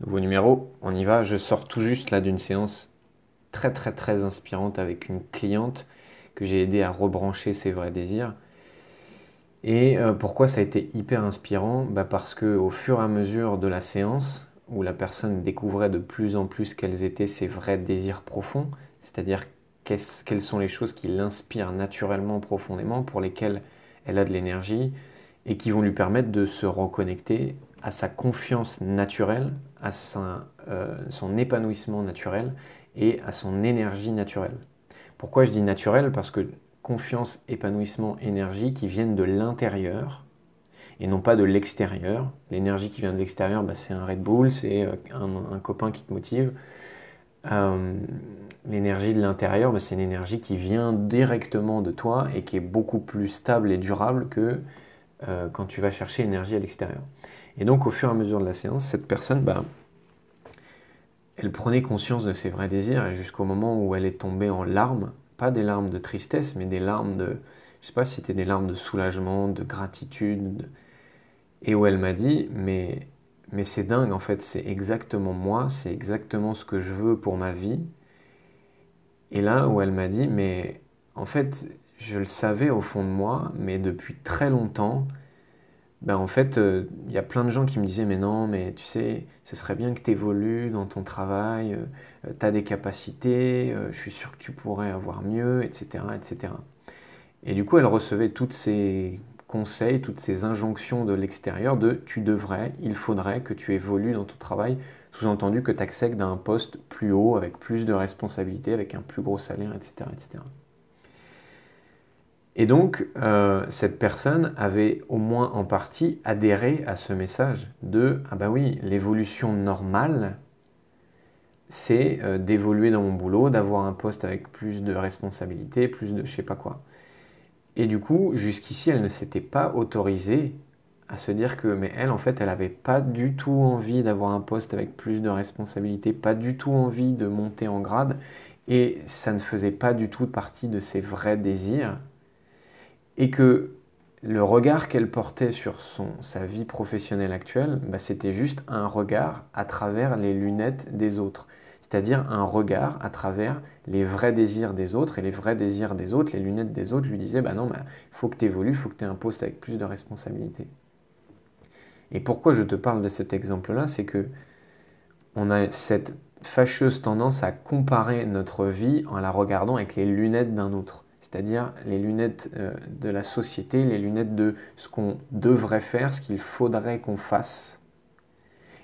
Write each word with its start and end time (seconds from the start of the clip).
Nouveau 0.00 0.20
numéro, 0.20 0.72
on 0.80 0.94
y 0.94 1.04
va. 1.04 1.24
Je 1.24 1.36
sors 1.36 1.66
tout 1.66 1.80
juste 1.80 2.10
là 2.12 2.20
d'une 2.20 2.38
séance 2.38 2.92
très 3.50 3.72
très 3.72 3.92
très 3.92 4.22
inspirante 4.22 4.78
avec 4.78 5.08
une 5.08 5.20
cliente 5.32 5.86
que 6.36 6.44
j'ai 6.44 6.62
aidé 6.62 6.82
à 6.82 6.90
rebrancher 6.90 7.52
ses 7.52 7.72
vrais 7.72 7.90
désirs. 7.90 8.34
Et 9.64 9.98
euh, 9.98 10.12
pourquoi 10.12 10.46
ça 10.46 10.60
a 10.60 10.62
été 10.62 10.88
hyper 10.94 11.24
inspirant? 11.24 11.84
Bah 11.84 12.04
Parce 12.04 12.34
que 12.34 12.56
au 12.56 12.70
fur 12.70 13.00
et 13.00 13.04
à 13.04 13.08
mesure 13.08 13.58
de 13.58 13.66
la 13.66 13.80
séance, 13.80 14.46
où 14.68 14.82
la 14.84 14.92
personne 14.92 15.42
découvrait 15.42 15.90
de 15.90 15.98
plus 15.98 16.36
en 16.36 16.46
plus 16.46 16.74
quels 16.74 17.02
étaient 17.02 17.26
ses 17.26 17.48
vrais 17.48 17.78
désirs 17.78 18.22
profonds, 18.22 18.70
c'est-à-dire 19.00 19.46
quelles 19.84 20.42
sont 20.42 20.58
les 20.60 20.68
choses 20.68 20.92
qui 20.92 21.08
l'inspirent 21.08 21.72
naturellement 21.72 22.38
profondément, 22.38 23.02
pour 23.02 23.20
lesquelles 23.20 23.62
elle 24.06 24.18
a 24.18 24.24
de 24.24 24.32
l'énergie, 24.32 24.92
et 25.48 25.56
qui 25.56 25.70
vont 25.70 25.80
lui 25.80 25.92
permettre 25.92 26.30
de 26.30 26.46
se 26.46 26.66
reconnecter 26.66 27.56
à 27.82 27.90
sa 27.90 28.08
confiance 28.08 28.80
naturelle, 28.80 29.52
à 29.82 29.90
euh, 30.68 30.96
son 31.08 31.38
épanouissement 31.38 32.02
naturel 32.02 32.52
et 32.96 33.20
à 33.26 33.32
son 33.32 33.64
énergie 33.64 34.12
naturelle. 34.12 34.58
Pourquoi 35.16 35.46
je 35.46 35.50
dis 35.50 35.62
naturel 35.62 36.12
Parce 36.12 36.30
que 36.30 36.48
confiance, 36.82 37.40
épanouissement, 37.48 38.18
énergie 38.20 38.74
qui 38.74 38.88
viennent 38.88 39.16
de 39.16 39.22
l'intérieur 39.22 40.24
et 41.00 41.06
non 41.06 41.20
pas 41.20 41.36
de 41.36 41.44
l'extérieur. 41.44 42.30
L'énergie 42.50 42.90
qui 42.90 43.00
vient 43.00 43.12
de 43.12 43.18
l'extérieur, 43.18 43.62
bah, 43.62 43.74
c'est 43.74 43.94
un 43.94 44.04
Red 44.04 44.22
Bull, 44.22 44.52
c'est 44.52 44.84
euh, 44.84 44.92
un, 45.14 45.58
copain 45.60 45.92
qui 45.92 46.02
te 46.02 46.12
motive. 46.12 46.52
Euh, 47.50 47.94
l'énergie 48.68 49.14
de 49.14 49.20
l'intérieur, 49.20 49.72
bah, 49.72 49.78
c'est 49.78 49.94
une 49.94 50.00
énergie 50.00 50.40
qui 50.40 50.56
vient 50.56 50.92
directement 50.92 51.80
de 51.80 51.92
toi 51.92 52.26
et 52.34 52.42
qui 52.42 52.56
est 52.56 52.60
beaucoup 52.60 52.98
plus 52.98 53.28
stable 53.28 53.70
et 53.70 53.78
durable 53.78 54.28
que 54.28 54.60
quand 55.52 55.66
tu 55.66 55.80
vas 55.80 55.90
chercher 55.90 56.22
l'énergie 56.22 56.54
à 56.54 56.58
l'extérieur. 56.58 57.02
Et 57.58 57.64
donc, 57.64 57.86
au 57.86 57.90
fur 57.90 58.08
et 58.08 58.12
à 58.12 58.14
mesure 58.14 58.38
de 58.38 58.44
la 58.44 58.52
séance, 58.52 58.84
cette 58.84 59.06
personne, 59.06 59.42
bah, 59.42 59.64
elle 61.36 61.52
prenait 61.52 61.82
conscience 61.82 62.24
de 62.24 62.32
ses 62.32 62.50
vrais 62.50 62.68
désirs 62.68 63.14
jusqu'au 63.14 63.44
moment 63.44 63.84
où 63.84 63.94
elle 63.94 64.04
est 64.04 64.20
tombée 64.20 64.50
en 64.50 64.64
larmes, 64.64 65.12
pas 65.36 65.50
des 65.50 65.62
larmes 65.62 65.88
de 65.88 65.98
tristesse, 65.98 66.56
mais 66.56 66.66
des 66.66 66.80
larmes 66.80 67.16
de, 67.16 67.38
je 67.80 67.86
sais 67.86 67.92
pas 67.92 68.04
si 68.04 68.16
c'était 68.16 68.34
des 68.34 68.44
larmes 68.44 68.66
de 68.66 68.74
soulagement, 68.74 69.48
de 69.48 69.62
gratitude, 69.62 70.68
et 71.62 71.74
où 71.74 71.86
elle 71.86 71.98
m'a 71.98 72.12
dit, 72.12 72.48
mais, 72.52 73.06
mais 73.52 73.64
c'est 73.64 73.84
dingue 73.84 74.12
en 74.12 74.18
fait, 74.18 74.42
c'est 74.42 74.66
exactement 74.66 75.32
moi, 75.32 75.68
c'est 75.68 75.92
exactement 75.92 76.54
ce 76.54 76.64
que 76.64 76.80
je 76.80 76.92
veux 76.92 77.16
pour 77.16 77.36
ma 77.36 77.52
vie. 77.52 77.80
Et 79.30 79.40
là 79.40 79.68
où 79.68 79.80
elle 79.80 79.92
m'a 79.92 80.08
dit, 80.08 80.26
mais 80.26 80.80
en 81.14 81.24
fait, 81.24 81.68
je 81.98 82.18
le 82.18 82.26
savais 82.26 82.70
au 82.70 82.80
fond 82.80 83.02
de 83.02 83.08
moi, 83.08 83.52
mais 83.56 83.78
depuis 83.78 84.14
très 84.24 84.50
longtemps, 84.50 85.06
ben 86.02 86.16
en 86.16 86.28
fait, 86.28 86.56
il 86.56 86.62
euh, 86.62 86.84
y 87.08 87.18
a 87.18 87.22
plein 87.22 87.44
de 87.44 87.50
gens 87.50 87.66
qui 87.66 87.78
me 87.80 87.84
disaient 87.84 88.04
Mais 88.04 88.16
non, 88.16 88.46
mais 88.46 88.72
tu 88.74 88.84
sais, 88.84 89.26
ce 89.44 89.56
serait 89.56 89.74
bien 89.74 89.94
que 89.94 90.00
tu 90.00 90.12
évolues 90.12 90.70
dans 90.70 90.86
ton 90.86 91.02
travail, 91.02 91.74
euh, 91.74 92.32
tu 92.38 92.46
as 92.46 92.52
des 92.52 92.62
capacités, 92.62 93.72
euh, 93.74 93.90
je 93.92 93.98
suis 93.98 94.12
sûr 94.12 94.30
que 94.32 94.38
tu 94.38 94.52
pourrais 94.52 94.90
avoir 94.90 95.22
mieux, 95.22 95.64
etc., 95.64 96.04
etc. 96.14 96.52
Et 97.44 97.54
du 97.54 97.64
coup, 97.64 97.78
elle 97.78 97.86
recevait 97.86 98.30
toutes 98.30 98.52
ces 98.52 99.20
conseils, 99.48 100.00
toutes 100.00 100.20
ces 100.20 100.44
injonctions 100.44 101.04
de 101.04 101.14
l'extérieur 101.14 101.76
de 101.76 101.92
tu 102.06 102.20
devrais, 102.20 102.74
il 102.80 102.94
faudrait 102.94 103.40
que 103.42 103.54
tu 103.54 103.74
évolues 103.74 104.12
dans 104.12 104.24
ton 104.24 104.36
travail, 104.38 104.78
sous-entendu 105.12 105.62
que 105.62 105.72
tu 105.72 105.82
accèdes 105.82 106.20
à 106.20 106.26
un 106.26 106.36
poste 106.36 106.78
plus 106.88 107.12
haut, 107.12 107.36
avec 107.36 107.58
plus 107.58 107.86
de 107.86 107.92
responsabilités, 107.92 108.72
avec 108.72 108.94
un 108.94 109.00
plus 109.00 109.22
gros 109.22 109.38
salaire, 109.38 109.74
etc. 109.74 110.10
etc. 110.12 110.44
Et 112.60 112.66
donc, 112.66 113.06
euh, 113.16 113.64
cette 113.70 114.00
personne 114.00 114.52
avait 114.56 115.00
au 115.08 115.16
moins 115.16 115.52
en 115.52 115.64
partie 115.64 116.20
adhéré 116.24 116.82
à 116.88 116.96
ce 116.96 117.12
message 117.12 117.68
de 117.84 118.20
Ah 118.32 118.34
bah 118.34 118.50
oui, 118.50 118.80
l'évolution 118.82 119.52
normale, 119.52 120.38
c'est 121.68 122.18
euh, 122.24 122.36
d'évoluer 122.36 122.90
dans 122.90 123.00
mon 123.00 123.12
boulot, 123.12 123.48
d'avoir 123.48 123.84
un 123.86 123.92
poste 123.92 124.24
avec 124.24 124.50
plus 124.50 124.82
de 124.82 124.92
responsabilités, 124.92 125.86
plus 125.86 126.12
de 126.12 126.24
je 126.24 126.34
sais 126.34 126.42
pas 126.42 126.56
quoi. 126.56 126.82
Et 127.76 127.86
du 127.86 128.00
coup, 128.00 128.32
jusqu'ici, 128.34 128.90
elle 128.90 129.02
ne 129.02 129.08
s'était 129.08 129.40
pas 129.40 129.72
autorisée 129.76 130.56
à 131.08 131.16
se 131.16 131.30
dire 131.30 131.58
que, 131.58 131.68
mais 131.68 131.92
elle, 131.96 132.10
en 132.10 132.18
fait, 132.18 132.40
elle 132.40 132.46
n'avait 132.46 132.68
pas 132.68 133.00
du 133.00 133.36
tout 133.36 133.52
envie 133.52 134.02
d'avoir 134.02 134.32
un 134.32 134.40
poste 134.40 134.74
avec 134.74 134.96
plus 134.96 135.22
de 135.22 135.28
responsabilités, 135.28 136.12
pas 136.12 136.34
du 136.34 136.56
tout 136.56 136.72
envie 136.72 137.12
de 137.12 137.28
monter 137.28 137.68
en 137.68 137.78
grade, 137.78 138.16
et 138.66 139.00
ça 139.06 139.32
ne 139.32 139.38
faisait 139.38 139.70
pas 139.70 139.94
du 139.94 140.10
tout 140.10 140.26
partie 140.26 140.66
de 140.66 140.80
ses 140.80 141.00
vrais 141.00 141.36
désirs 141.36 141.98
et 143.18 143.30
que 143.30 143.72
le 144.22 144.42
regard 144.42 144.88
qu'elle 144.88 145.10
portait 145.10 145.52
sur 145.52 145.80
sa 146.20 146.46
vie 146.46 146.64
professionnelle 146.64 147.32
actuelle, 147.32 147.80
bah, 147.86 147.98
c'était 147.98 148.32
juste 148.32 148.62
un 148.68 148.86
regard 148.86 149.44
à 149.54 149.64
travers 149.64 150.16
les 150.16 150.32
lunettes 150.34 150.96
des 150.96 151.18
autres. 151.18 151.46
C'est-à-dire 151.82 152.26
un 152.30 152.44
regard 152.44 152.98
à 153.00 153.10
travers 153.10 153.60
les 153.86 154.04
vrais 154.04 154.32
désirs 154.32 154.74
des 154.74 154.94
autres. 154.94 155.18
Et 155.18 155.22
les 155.22 155.30
vrais 155.30 155.56
désirs 155.56 155.94
des 155.94 156.14
autres, 156.14 156.32
les 156.32 156.40
lunettes 156.40 156.72
des 156.72 156.92
autres, 156.92 157.08
lui 157.08 157.18
disaient, 157.18 157.42
bah 157.42 157.54
non, 157.54 157.66
il 157.66 157.72
bah, 157.72 157.84
faut 158.12 158.28
que 158.28 158.36
tu 158.36 158.44
évolues, 158.44 158.70
il 158.70 158.76
faut 158.76 158.88
que 158.88 158.96
tu 158.96 159.04
aies 159.04 159.08
un 159.08 159.14
poste 159.14 159.42
avec 159.42 159.60
plus 159.60 159.78
de 159.78 159.84
responsabilités. 159.84 160.66
Et 162.12 162.20
pourquoi 162.20 162.54
je 162.54 162.62
te 162.62 162.74
parle 162.74 163.02
de 163.02 163.08
cet 163.08 163.32
exemple-là, 163.32 163.86
c'est 163.86 164.04
que 164.04 164.28
on 165.36 165.50
a 165.50 165.70
cette 165.70 166.14
fâcheuse 166.42 167.02
tendance 167.02 167.42
à 167.42 167.52
comparer 167.52 168.26
notre 168.26 168.66
vie 168.66 169.04
en 169.08 169.18
la 169.18 169.30
regardant 169.30 169.76
avec 169.76 169.96
les 169.96 170.06
lunettes 170.06 170.54
d'un 170.54 170.72
autre 170.72 171.04
c'est-à-dire 171.20 171.72
les 171.86 171.98
lunettes 171.98 172.50
euh, 172.56 172.72
de 173.00 173.08
la 173.08 173.22
société, 173.22 173.84
les 173.84 173.98
lunettes 173.98 174.34
de 174.34 174.54
ce 174.76 174.88
qu'on 174.88 175.18
devrait 175.30 175.80
faire, 175.80 176.14
ce 176.14 176.20
qu'il 176.20 176.38
faudrait 176.38 177.00
qu'on 177.00 177.16
fasse. 177.16 177.78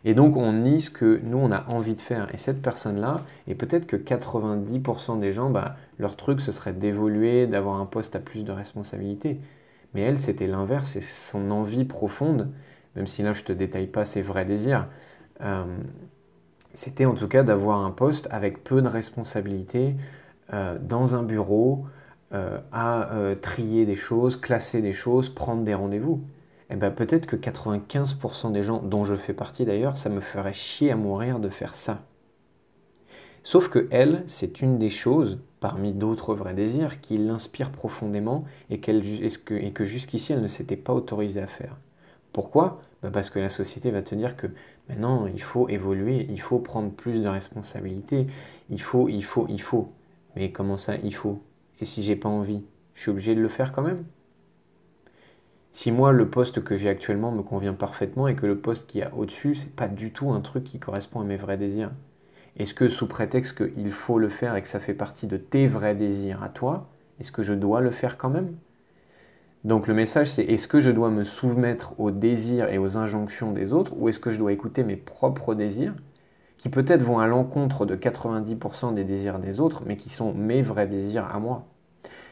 Et 0.04 0.12
donc 0.12 0.36
on 0.36 0.52
nie 0.52 0.82
ce 0.82 0.90
que 0.90 1.20
nous 1.24 1.38
on 1.38 1.50
a 1.50 1.64
envie 1.68 1.94
de 1.94 2.00
faire. 2.00 2.32
Et 2.34 2.36
cette 2.36 2.60
personne-là, 2.60 3.22
et 3.46 3.54
peut-être 3.54 3.86
que 3.86 3.96
90% 3.96 5.18
des 5.18 5.32
gens, 5.32 5.48
bah, 5.48 5.76
leur 5.98 6.16
truc 6.16 6.40
ce 6.40 6.52
serait 6.52 6.74
d'évoluer, 6.74 7.46
d'avoir 7.46 7.80
un 7.80 7.86
poste 7.86 8.14
à 8.14 8.18
plus 8.18 8.44
de 8.44 8.52
responsabilité. 8.52 9.40
Mais 9.94 10.02
elle, 10.02 10.18
c'était 10.18 10.46
l'inverse, 10.46 10.90
c'est 10.90 11.00
son 11.00 11.50
envie 11.50 11.84
profonde, 11.84 12.50
même 12.96 13.06
si 13.06 13.22
là 13.22 13.32
je 13.32 13.44
te 13.44 13.52
détaille 13.52 13.86
pas 13.86 14.04
ses 14.04 14.22
vrais 14.22 14.44
désirs. 14.44 14.88
Euh, 15.40 15.64
c'était 16.74 17.04
en 17.06 17.14
tout 17.14 17.28
cas 17.28 17.42
d'avoir 17.42 17.84
un 17.84 17.90
poste 17.90 18.28
avec 18.30 18.62
peu 18.64 18.82
de 18.82 18.88
responsabilités 18.88 19.94
euh, 20.52 20.76
dans 20.78 21.14
un 21.14 21.22
bureau, 21.22 21.86
euh, 22.32 22.58
à 22.72 23.14
euh, 23.14 23.34
trier 23.34 23.86
des 23.86 23.96
choses, 23.96 24.36
classer 24.36 24.80
des 24.80 24.92
choses, 24.92 25.28
prendre 25.28 25.62
des 25.62 25.74
rendez-vous. 25.74 26.22
Eh 26.70 26.76
ben 26.76 26.90
peut-être 26.90 27.26
que 27.26 27.36
95% 27.36 28.50
des 28.52 28.64
gens, 28.64 28.80
dont 28.82 29.04
je 29.04 29.14
fais 29.14 29.34
partie 29.34 29.64
d'ailleurs, 29.64 29.98
ça 29.98 30.08
me 30.08 30.20
ferait 30.20 30.54
chier 30.54 30.90
à 30.90 30.96
mourir 30.96 31.38
de 31.38 31.48
faire 31.48 31.74
ça. 31.74 32.02
Sauf 33.42 33.68
que 33.68 33.86
elle, 33.90 34.24
c'est 34.26 34.62
une 34.62 34.78
des 34.78 34.88
choses, 34.88 35.38
parmi 35.60 35.92
d'autres 35.92 36.34
vrais 36.34 36.54
désirs, 36.54 37.02
qui 37.02 37.18
l'inspire 37.18 37.70
profondément 37.70 38.46
et, 38.70 38.80
que 38.80 39.84
jusqu'ici 39.84 40.32
elle 40.32 40.40
ne 40.40 40.48
s'était 40.48 40.76
pas 40.76 40.94
autorisée 40.94 41.42
à 41.42 41.46
faire. 41.46 41.76
Pourquoi? 42.32 42.80
Ben 43.02 43.10
Parce 43.10 43.28
que 43.28 43.38
la 43.38 43.50
société 43.50 43.90
va 43.90 44.00
te 44.00 44.14
dire 44.14 44.36
que 44.36 44.46
maintenant 44.88 45.26
il 45.26 45.42
faut 45.42 45.68
évoluer, 45.68 46.26
il 46.30 46.40
faut 46.40 46.58
prendre 46.58 46.90
plus 46.90 47.22
de 47.22 47.28
responsabilités, 47.28 48.26
il 48.70 48.80
faut, 48.80 49.10
il 49.10 49.22
faut, 49.22 49.46
il 49.50 49.60
faut. 49.60 49.92
Mais 50.36 50.50
comment 50.50 50.78
ça, 50.78 50.96
il 50.96 51.14
faut? 51.14 51.40
Et 51.80 51.84
si 51.84 52.02
j'ai 52.02 52.16
pas 52.16 52.28
envie, 52.28 52.64
je 52.94 53.02
suis 53.02 53.10
obligé 53.10 53.34
de 53.34 53.40
le 53.40 53.48
faire 53.48 53.72
quand 53.72 53.82
même. 53.82 54.04
Si 55.72 55.90
moi, 55.90 56.12
le 56.12 56.28
poste 56.28 56.62
que 56.62 56.76
j'ai 56.76 56.88
actuellement 56.88 57.32
me 57.32 57.42
convient 57.42 57.74
parfaitement 57.74 58.28
et 58.28 58.36
que 58.36 58.46
le 58.46 58.58
poste 58.58 58.86
qui 58.86 58.98
y 58.98 59.02
a 59.02 59.12
au-dessus, 59.14 59.56
c'est 59.56 59.74
pas 59.74 59.88
du 59.88 60.12
tout 60.12 60.30
un 60.30 60.40
truc 60.40 60.64
qui 60.64 60.78
correspond 60.78 61.20
à 61.20 61.24
mes 61.24 61.36
vrais 61.36 61.56
désirs, 61.56 61.90
est-ce 62.56 62.74
que 62.74 62.88
sous 62.88 63.08
prétexte 63.08 63.56
qu'il 63.56 63.90
faut 63.90 64.18
le 64.18 64.28
faire 64.28 64.54
et 64.54 64.62
que 64.62 64.68
ça 64.68 64.78
fait 64.78 64.94
partie 64.94 65.26
de 65.26 65.36
tes 65.36 65.66
vrais 65.66 65.96
désirs 65.96 66.42
à 66.44 66.48
toi, 66.48 66.88
est-ce 67.18 67.32
que 67.32 67.42
je 67.42 67.54
dois 67.54 67.80
le 67.80 67.90
faire 67.90 68.16
quand 68.16 68.30
même? 68.30 68.54
Donc 69.64 69.88
le 69.88 69.94
message 69.94 70.30
c'est 70.30 70.44
est-ce 70.44 70.68
que 70.68 70.78
je 70.78 70.90
dois 70.90 71.10
me 71.10 71.24
soumettre 71.24 71.98
aux 71.98 72.10
désirs 72.10 72.68
et 72.68 72.78
aux 72.78 72.96
injonctions 72.96 73.50
des 73.50 73.72
autres 73.72 73.92
ou 73.96 74.08
est-ce 74.08 74.20
que 74.20 74.30
je 74.30 74.38
dois 74.38 74.52
écouter 74.52 74.84
mes 74.84 74.96
propres 74.96 75.54
désirs 75.54 75.94
qui 76.58 76.68
peut-être 76.68 77.02
vont 77.02 77.18
à 77.18 77.26
l'encontre 77.26 77.86
de 77.86 77.96
90% 77.96 78.94
des 78.94 79.04
désirs 79.04 79.38
des 79.38 79.60
autres, 79.60 79.82
mais 79.86 79.96
qui 79.96 80.10
sont 80.10 80.32
mes 80.32 80.62
vrais 80.62 80.86
désirs 80.86 81.26
à 81.34 81.38
moi. 81.38 81.66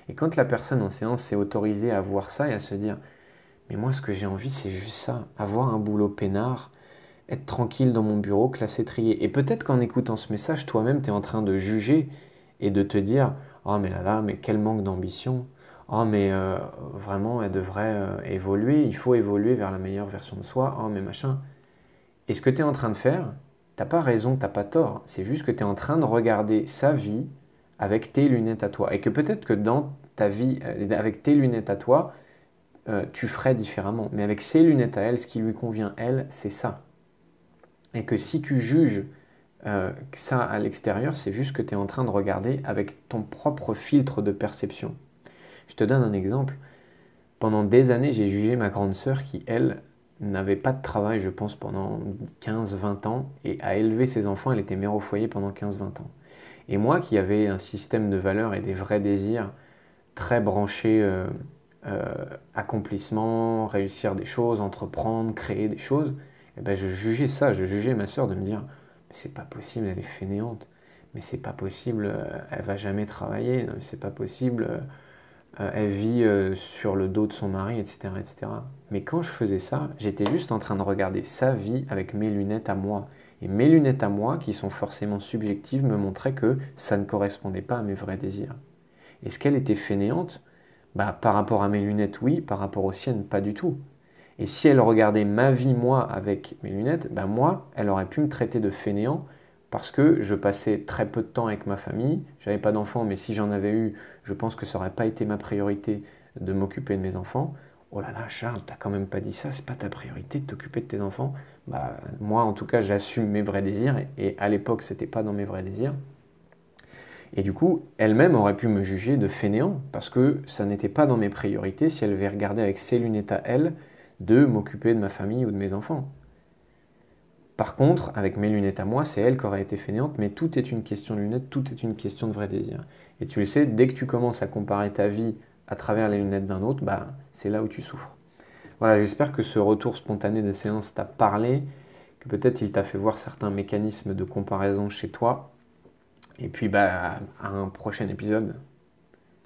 Et 0.08 0.14
quand 0.14 0.36
la 0.36 0.44
personne 0.44 0.82
en 0.82 0.90
séance 0.90 1.22
s'est 1.22 1.36
autorisée 1.36 1.90
à 1.90 2.00
voir 2.00 2.30
ça 2.30 2.48
et 2.48 2.54
à 2.54 2.58
se 2.58 2.74
dire, 2.74 2.98
mais 3.70 3.76
moi 3.76 3.92
ce 3.92 4.02
que 4.02 4.12
j'ai 4.12 4.26
envie 4.26 4.50
c'est 4.50 4.70
juste 4.70 4.96
ça, 4.96 5.28
avoir 5.38 5.72
un 5.72 5.78
boulot 5.78 6.08
peinard, 6.08 6.70
être 7.28 7.46
tranquille 7.46 7.92
dans 7.92 8.02
mon 8.02 8.19
bureau, 8.19 8.48
classé, 8.48 8.84
trié. 8.84 9.24
Et 9.24 9.28
peut-être 9.28 9.64
qu'en 9.64 9.80
écoutant 9.80 10.16
ce 10.16 10.32
message, 10.32 10.66
toi-même 10.66 11.02
tu 11.02 11.08
es 11.08 11.12
en 11.12 11.20
train 11.20 11.42
de 11.42 11.56
juger 11.56 12.08
et 12.60 12.70
de 12.70 12.82
te 12.82 12.98
dire, 12.98 13.34
oh 13.64 13.78
mais 13.78 13.90
là 13.90 14.02
là, 14.02 14.22
mais 14.22 14.36
quel 14.36 14.58
manque 14.58 14.82
d'ambition. 14.82 15.46
Oh 15.88 16.04
mais 16.04 16.30
euh, 16.32 16.58
vraiment, 16.94 17.42
elle 17.42 17.52
devrait 17.52 17.94
euh, 17.94 18.20
évoluer, 18.24 18.84
il 18.84 18.96
faut 18.96 19.14
évoluer 19.14 19.54
vers 19.54 19.70
la 19.70 19.78
meilleure 19.78 20.06
version 20.06 20.36
de 20.36 20.42
soi. 20.42 20.78
Oh 20.80 20.88
mais 20.88 21.00
machin. 21.00 21.38
Et 22.28 22.34
ce 22.34 22.40
que 22.40 22.50
tu 22.50 22.60
es 22.60 22.62
en 22.62 22.72
train 22.72 22.90
de 22.90 22.96
faire, 22.96 23.32
Pas 23.87 24.00
raison, 24.00 24.37
t'as 24.37 24.49
pas 24.49 24.64
tort. 24.64 25.02
C'est 25.06 25.25
juste 25.25 25.44
que 25.44 25.50
tu 25.50 25.61
es 25.61 25.64
en 25.64 25.75
train 25.75 25.96
de 25.99 26.05
regarder 26.05 26.67
sa 26.67 26.93
vie 26.93 27.26
avec 27.79 28.12
tes 28.12 28.29
lunettes 28.29 28.62
à 28.62 28.69
toi. 28.69 28.94
Et 28.94 29.00
que 29.00 29.11
peut-être 29.11 29.44
que 29.44 29.52
dans 29.52 29.93
ta 30.17 30.29
vie, 30.29 30.61
euh, 30.64 30.96
avec 30.96 31.23
tes 31.23 31.34
lunettes 31.34 31.70
à 31.70 31.76
toi, 31.76 32.14
euh, 32.88 33.05
tu 33.12 33.29
ferais 33.29 33.55
différemment. 33.55 34.08
Mais 34.12 34.23
avec 34.23 34.40
ses 34.40 34.62
lunettes 34.62 34.96
à 34.96 35.02
elle, 35.02 35.19
ce 35.19 35.26
qui 35.26 35.40
lui 35.40 35.55
convient, 35.55 35.94
elle, 35.96 36.26
c'est 36.31 36.50
ça. 36.50 36.82
Et 37.94 38.05
que 38.05 38.17
si 38.17 38.40
tu 38.40 38.58
juges 38.58 39.05
euh, 39.67 39.93
ça 40.14 40.40
à 40.43 40.58
l'extérieur, 40.58 41.17
c'est 41.17 41.32
juste 41.32 41.52
que 41.52 41.62
tu 41.62 41.75
es 41.75 41.76
en 41.76 41.87
train 41.87 42.05
de 42.05 42.11
regarder 42.11 42.61
avec 42.64 43.08
ton 43.08 43.23
propre 43.23 43.75
filtre 43.75 44.23
de 44.23 44.32
perception. 44.32 44.94
Je 45.69 45.75
te 45.75 45.84
donne 45.84 46.02
un 46.02 46.12
exemple. 46.12 46.55
Pendant 47.38 47.64
des 47.64 47.90
années, 47.90 48.12
j'ai 48.12 48.29
jugé 48.29 48.56
ma 48.56 48.69
grande 48.69 48.94
sœur 48.94 49.23
qui, 49.25 49.44
elle, 49.46 49.82
n'avait 50.20 50.56
pas 50.56 50.72
de 50.72 50.82
travail, 50.82 51.20
je 51.20 51.30
pense, 51.30 51.54
pendant 51.54 52.00
15-20 52.40 53.06
ans, 53.08 53.32
et 53.44 53.58
a 53.60 53.76
élevé 53.76 54.06
ses 54.06 54.26
enfants, 54.26 54.52
elle 54.52 54.60
était 54.60 54.76
mère 54.76 54.94
au 54.94 55.00
foyer 55.00 55.28
pendant 55.28 55.50
15-20 55.50 56.00
ans. 56.00 56.10
Et 56.68 56.76
moi, 56.76 57.00
qui 57.00 57.18
avais 57.18 57.48
un 57.48 57.58
système 57.58 58.10
de 58.10 58.16
valeurs 58.16 58.54
et 58.54 58.60
des 58.60 58.74
vrais 58.74 59.00
désirs 59.00 59.52
très 60.14 60.40
branchés 60.40 61.02
euh, 61.02 61.26
euh, 61.86 62.14
accomplissement, 62.54 63.66
réussir 63.66 64.14
des 64.14 64.24
choses, 64.24 64.60
entreprendre, 64.60 65.34
créer 65.34 65.68
des 65.68 65.78
choses, 65.78 66.14
eh 66.56 66.60
ben, 66.60 66.76
je 66.76 66.86
jugeais 66.88 67.28
ça, 67.28 67.52
je 67.52 67.64
jugeais 67.64 67.94
ma 67.94 68.06
sœur 68.06 68.28
de 68.28 68.34
me 68.34 68.42
dire, 68.42 68.60
mais 68.60 69.14
c'est 69.14 69.34
pas 69.34 69.42
possible, 69.42 69.86
elle 69.86 69.98
est 69.98 70.02
fainéante, 70.02 70.68
mais 71.14 71.20
c'est 71.20 71.38
pas 71.38 71.52
possible, 71.52 72.06
euh, 72.06 72.38
elle 72.50 72.62
va 72.62 72.76
jamais 72.76 73.06
travailler, 73.06 73.66
c'est 73.80 73.98
pas 73.98 74.10
possible, 74.10 74.82
euh, 75.60 75.70
elle 75.75 75.90
vit 75.90 76.25
euh, 76.25 76.54
sur 76.54 76.96
le 76.96 77.08
dos 77.08 77.26
de 77.26 77.32
son 77.32 77.49
mari, 77.49 77.78
etc., 77.78 78.10
etc. 78.19 78.37
Mais 78.90 79.02
quand 79.02 79.22
je 79.22 79.31
faisais 79.31 79.58
ça, 79.58 79.90
j'étais 79.99 80.31
juste 80.31 80.52
en 80.52 80.58
train 80.58 80.76
de 80.76 80.82
regarder 80.82 81.22
sa 81.25 81.52
vie 81.52 81.84
avec 81.90 82.14
mes 82.14 82.31
lunettes 82.31 82.69
à 82.70 82.75
moi. 82.75 83.08
Et 83.43 83.49
mes 83.49 83.69
lunettes 83.69 84.02
à 84.02 84.08
moi, 84.08 84.38
qui 84.38 84.52
sont 84.52 84.70
forcément 84.70 85.19
subjectives, 85.20 85.84
me 85.84 85.96
montraient 85.96 86.34
que 86.34 86.58
ça 86.76 86.96
ne 86.96 87.04
correspondait 87.04 87.62
pas 87.62 87.78
à 87.78 87.82
mes 87.82 87.94
vrais 87.94 88.16
désirs. 88.16 88.54
Est-ce 89.25 89.38
qu'elle 89.38 89.56
était 89.56 89.75
fainéante? 89.75 90.43
Bah, 90.94 91.16
Par 91.20 91.34
rapport 91.34 91.62
à 91.62 91.69
mes 91.69 91.81
lunettes, 91.81 92.22
oui, 92.22 92.40
par 92.40 92.58
rapport 92.58 92.84
aux 92.84 92.93
siennes, 92.93 93.25
pas 93.25 93.40
du 93.40 93.55
tout. 93.55 93.78
Et 94.38 94.46
si 94.46 94.69
elle 94.69 94.81
regardait 94.81 95.25
ma 95.25 95.52
vie, 95.52 95.75
moi, 95.75 96.02
avec 96.10 96.56
mes 96.62 96.70
lunettes, 96.70 97.12
bah, 97.12 97.26
moi, 97.26 97.70
elle 97.75 97.88
aurait 97.90 98.08
pu 98.08 98.20
me 98.20 98.28
traiter 98.28 98.60
de 98.60 98.70
fainéant 98.70 99.26
parce 99.72 99.90
que 99.90 100.20
je 100.20 100.34
passais 100.34 100.84
très 100.86 101.06
peu 101.06 101.22
de 101.22 101.26
temps 101.26 101.46
avec 101.46 101.66
ma 101.66 101.78
famille. 101.78 102.22
J'avais 102.40 102.58
pas 102.58 102.72
d'enfants, 102.72 103.04
mais 103.04 103.16
si 103.16 103.32
j'en 103.32 103.50
avais 103.50 103.72
eu, 103.72 103.94
je 104.22 104.34
pense 104.34 104.54
que 104.54 104.66
ça 104.66 104.78
n'aurait 104.78 104.90
pas 104.90 105.06
été 105.06 105.24
ma 105.24 105.38
priorité 105.38 106.02
de 106.38 106.52
m'occuper 106.52 106.94
de 106.98 107.02
mes 107.02 107.16
enfants. 107.16 107.54
Oh 107.90 108.02
là 108.02 108.12
là, 108.12 108.28
Charles, 108.28 108.60
t'as 108.66 108.76
quand 108.78 108.90
même 108.90 109.06
pas 109.06 109.20
dit 109.20 109.32
ça, 109.32 109.50
c'est 109.50 109.64
pas 109.64 109.72
ta 109.72 109.88
priorité 109.88 110.40
de 110.40 110.46
t'occuper 110.46 110.82
de 110.82 110.86
tes 110.86 111.00
enfants. 111.00 111.32
Bah, 111.66 111.96
moi, 112.20 112.42
en 112.42 112.52
tout 112.52 112.66
cas, 112.66 112.82
j'assume 112.82 113.26
mes 113.28 113.40
vrais 113.40 113.62
désirs, 113.62 113.96
et 114.19 114.36
à 114.38 114.50
l'époque, 114.50 114.82
c'était 114.82 115.06
pas 115.06 115.22
dans 115.22 115.32
mes 115.32 115.46
vrais 115.46 115.62
désirs. 115.62 115.94
Et 117.34 117.42
du 117.42 117.54
coup, 117.54 117.86
elle-même 117.96 118.34
aurait 118.34 118.56
pu 118.56 118.69
me 118.69 118.82
juger 118.82 119.16
de 119.16 119.26
fainéant, 119.26 119.80
parce 119.90 120.10
que 120.10 120.42
ça 120.46 120.66
n'était 120.66 120.90
pas 120.90 121.06
dans 121.06 121.16
mes 121.16 121.30
priorités 121.30 121.88
si 121.88 122.04
elle 122.04 122.12
avait 122.12 122.28
regardé 122.28 122.60
avec 122.60 122.78
ses 122.78 122.98
lunettes 122.98 123.32
à 123.32 123.40
elle 123.46 123.72
de 124.20 124.44
m'occuper 124.44 124.92
de 124.92 125.00
ma 125.00 125.08
famille 125.08 125.46
ou 125.46 125.50
de 125.50 125.56
mes 125.56 125.72
enfants. 125.72 126.12
Par 127.62 127.76
contre, 127.76 128.10
avec 128.16 128.38
mes 128.38 128.48
lunettes 128.48 128.80
à 128.80 128.84
moi, 128.84 129.04
c'est 129.04 129.20
elle 129.20 129.38
qui 129.38 129.46
aurait 129.46 129.62
été 129.62 129.76
fainéante, 129.76 130.18
mais 130.18 130.30
tout 130.30 130.58
est 130.58 130.72
une 130.72 130.82
question 130.82 131.14
de 131.14 131.20
lunettes, 131.20 131.48
tout 131.48 131.62
est 131.70 131.84
une 131.84 131.94
question 131.94 132.26
de 132.26 132.32
vrai 132.32 132.48
désir. 132.48 132.84
Et 133.20 133.26
tu 133.26 133.38
le 133.38 133.44
sais, 133.44 133.66
dès 133.66 133.86
que 133.86 133.92
tu 133.92 134.04
commences 134.04 134.42
à 134.42 134.48
comparer 134.48 134.92
ta 134.92 135.06
vie 135.06 135.36
à 135.68 135.76
travers 135.76 136.08
les 136.08 136.18
lunettes 136.18 136.48
d'un 136.48 136.60
autre, 136.60 136.82
bah, 136.82 137.12
c'est 137.32 137.50
là 137.50 137.62
où 137.62 137.68
tu 137.68 137.80
souffres. 137.80 138.16
Voilà, 138.80 139.00
j'espère 139.00 139.30
que 139.30 139.44
ce 139.44 139.60
retour 139.60 139.96
spontané 139.96 140.42
de 140.42 140.50
séance 140.50 140.92
t'a 140.92 141.04
parlé, 141.04 141.62
que 142.18 142.28
peut-être 142.28 142.62
il 142.62 142.72
t'a 142.72 142.82
fait 142.82 142.98
voir 142.98 143.16
certains 143.16 143.50
mécanismes 143.50 144.12
de 144.12 144.24
comparaison 144.24 144.88
chez 144.88 145.10
toi. 145.10 145.52
Et 146.40 146.48
puis, 146.48 146.68
bah, 146.68 147.20
à 147.40 147.48
un 147.48 147.68
prochain 147.68 148.08
épisode. 148.08 148.56